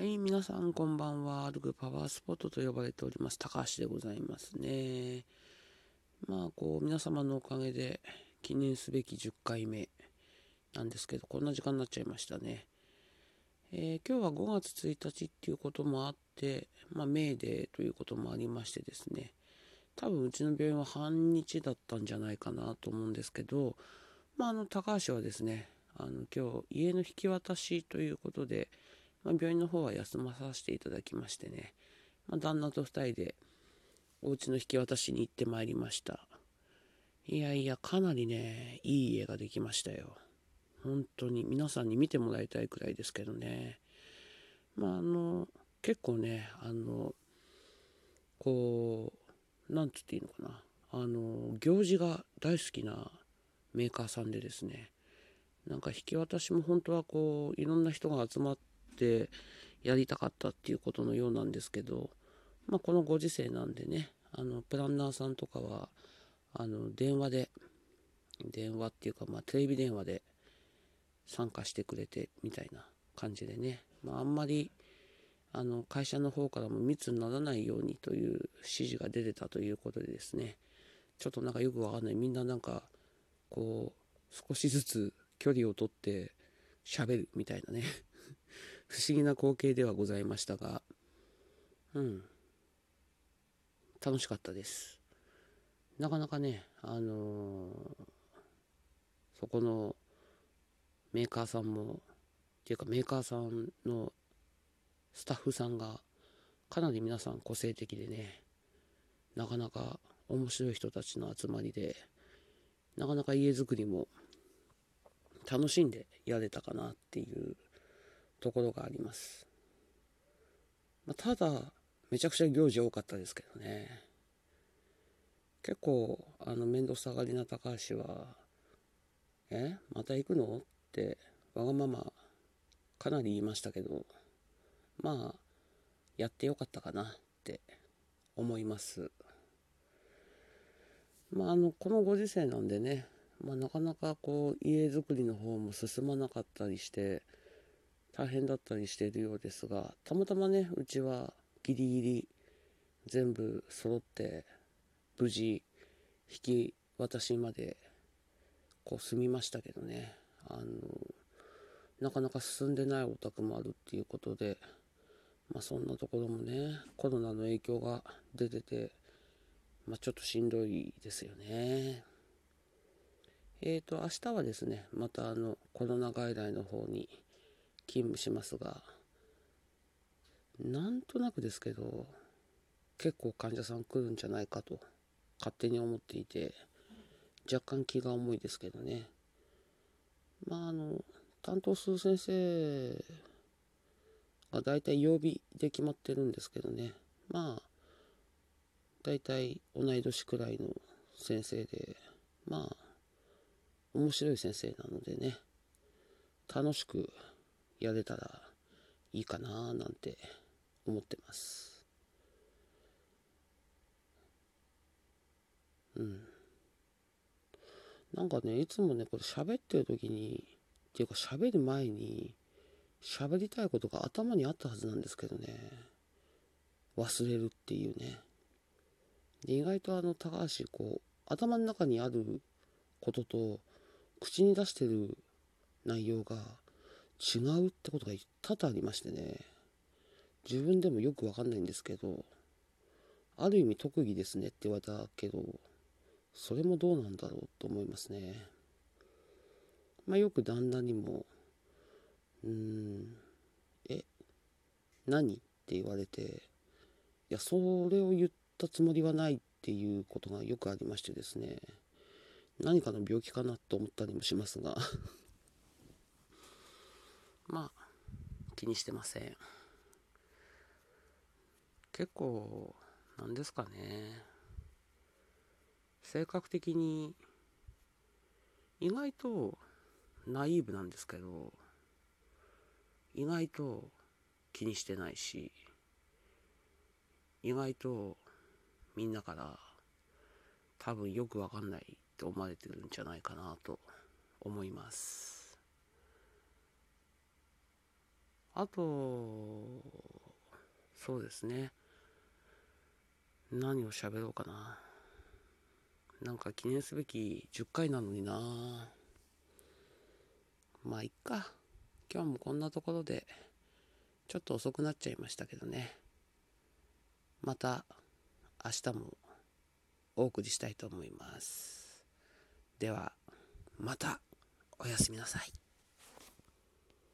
[0.00, 1.50] はい、皆さんこんばんは。
[1.52, 5.26] ルグパワースポットと呼ばれております、高橋でございますね。
[6.26, 8.00] まあ、こう、皆様のおかげで
[8.40, 9.90] 記念すべき10回目
[10.72, 12.64] なんですけど、こんな時間になっちゃいましたね。
[13.72, 19.34] えー、今日は5月1日っていうこともあって、まあ、メーデーということもありましてですね、
[19.96, 23.76] 多分うちの病院は半日だったんじゃないかなと思うんですけど、
[24.38, 28.70] まあ、あの、高橋はですね、あの、今日、家の引き渡しということで、
[29.24, 31.74] まあ、病院の方は休まさせていただきましてね、
[32.26, 33.34] まあ、旦那と2人で
[34.22, 36.20] お家の引き渡しに行ってまいりました。
[37.26, 40.16] いやいやかなりねいい家ができましたよ。
[40.82, 41.44] 本当に。
[41.44, 43.78] 皆さんに見てもらいたいくらいですけどね。
[44.76, 45.48] まああの
[45.80, 47.14] 結構ねあの
[48.38, 49.12] こ
[49.68, 50.62] う何つっていいのかな。
[50.92, 53.10] あの行事が大好きな
[53.72, 54.90] メーカーさんでですね。
[55.66, 58.69] なんか引き渡しも本当はこういろんな人が集まって
[59.00, 59.30] て
[59.82, 62.10] やりたかったっていうことのようなんですけど、
[62.66, 65.88] まあ、このご時世なんでねあのプランナーさんとかは
[66.52, 67.48] あの電話で
[68.52, 70.22] 電話っていうか、まあ、テレビ電話で
[71.26, 72.84] 参加してくれてみたいな
[73.16, 74.70] 感じでね、まあ、あんまり
[75.52, 80.56] あの会社の方からも密にならないようにという指示が出てたということでですね
[81.18, 82.14] ちょっとなんかよくわかんない。
[82.14, 82.82] みんななんか
[83.50, 86.32] こう少しずつ距離をとって
[86.84, 87.82] 喋るみたいなね。
[88.90, 90.82] 不思議な光景ではございましたが、
[91.94, 92.22] うん、
[94.04, 94.98] 楽しかったです。
[96.00, 97.72] なかなかね、あのー、
[99.38, 99.94] そこの
[101.12, 102.00] メーカーさんも、
[102.62, 104.12] っていうかメーカーさんの
[105.14, 106.00] スタッフさんが
[106.68, 108.40] かなり皆さん個性的でね、
[109.36, 111.94] なかなか面白い人たちの集まりで、
[112.96, 114.08] なかなか家づくりも
[115.48, 117.54] 楽しんでやれたかなっていう
[118.40, 119.46] ところがあります。
[121.06, 121.72] ま、ただ、
[122.10, 124.02] めちゃくちゃ行事多かったですけどね。
[125.62, 128.26] 結構、あの、面倒くさがりな高橋は、
[129.50, 129.76] え？
[129.92, 130.58] また行くの？
[130.58, 130.62] っ
[130.92, 131.18] て、
[131.54, 132.12] わがまま、
[132.98, 134.04] かなり言いましたけど、
[135.02, 135.38] まあ、
[136.16, 137.06] やってよかったかなっ
[137.44, 137.60] て
[138.36, 139.10] 思います。
[141.32, 143.06] まあ、あの、このご時世なんでね、
[143.42, 147.22] まあ、なかなかこう、家づくりの方も進まなかったりして、
[148.16, 151.32] 大変だったりしているようですがたまたまねうちは
[151.62, 152.28] ギリギリ
[153.06, 154.44] 全部揃って
[155.18, 155.62] 無事
[156.30, 157.76] 引き渡しまで
[158.84, 160.14] こう済みましたけどね。
[160.48, 160.62] あの
[162.00, 164.58] なかなか進んでないお宅もあるっていうことで
[165.52, 168.02] まあそんなところもねコロナの影響が
[168.34, 168.90] 出てて
[169.86, 172.02] まあちょっとしんどいですよね。
[173.62, 177.08] えーと明日はですねまたあのコロナ外来の方に
[177.90, 178.76] 勤務しますが
[180.60, 182.06] なんとなくですけど
[182.98, 184.78] 結構患者さん来るんじゃないかと
[185.40, 186.54] 勝手に思っていて
[187.52, 189.08] 若干気が重いですけどね。
[190.46, 191.02] まああの
[191.42, 193.04] 担当する先生
[194.52, 196.92] が大体曜日で決まってるんですけどね。
[197.28, 197.62] まあ
[199.02, 200.68] 大体同い年くらいの
[201.16, 201.96] 先生で
[202.46, 202.76] まあ
[203.94, 205.38] 面白い先生なのでね。
[206.52, 207.08] 楽しく
[207.80, 208.30] やれたら
[209.12, 210.18] いいかななんて
[210.86, 211.84] 思ってます。
[215.96, 216.20] うん。
[218.14, 220.44] なんかねいつもねこれ喋ってる時に
[220.90, 222.34] っていうか喋る前に
[223.02, 225.46] 喋りたいことが頭にあったはずなんですけどね。
[226.96, 228.18] 忘れるっていうね。
[229.46, 232.42] で意外とあの高橋こう頭の中にある
[233.00, 233.60] ことと
[234.20, 235.16] 口に出してる
[235.86, 236.36] 内容が
[237.20, 239.36] 違うってことが多々ありましてね。
[240.50, 242.24] 自分でもよくわかんないんですけど
[243.36, 245.42] ある意味特技ですねって言われたけど
[246.34, 248.34] それもどうなんだろうと思いますね。
[250.06, 251.26] まあよく旦那にも
[252.42, 253.16] うーん
[253.90, 254.02] え
[255.06, 256.26] 何って言われてい
[257.28, 257.56] やそ
[257.90, 261.56] れを言ったつもりはないっていうことがよくありましてですね。
[262.58, 264.76] 何かの病気かなと思ったりもしますが。
[267.50, 267.82] まあ
[268.56, 269.36] 気にしてません。
[271.92, 272.74] 結構
[273.18, 274.22] なんですかね。
[276.02, 277.14] 性格的に
[278.80, 279.58] 意外と
[280.26, 281.52] ナイーブなんですけど
[283.14, 283.84] 意外と
[284.52, 285.52] 気にしてないし
[287.42, 288.16] 意外と
[288.96, 289.58] みんなから
[290.78, 293.78] 多分よくわかんないって思われてるんじゃないかなと
[294.40, 295.39] 思います。
[298.54, 298.82] あと、
[300.96, 301.72] そうですね。
[303.50, 304.78] 何を喋ろうかな。
[306.22, 308.88] なんか記念すべき10回なのにな。
[310.84, 311.52] まあ、いっか。
[312.12, 313.26] 今日もこんなところで、
[314.28, 315.96] ちょっと遅くなっちゃいましたけどね。
[317.42, 317.84] また、
[318.64, 319.16] 明日も
[320.16, 322.04] お送りしたいと思います。
[322.78, 323.12] では、
[323.78, 324.20] また
[324.78, 325.59] おやすみなさい。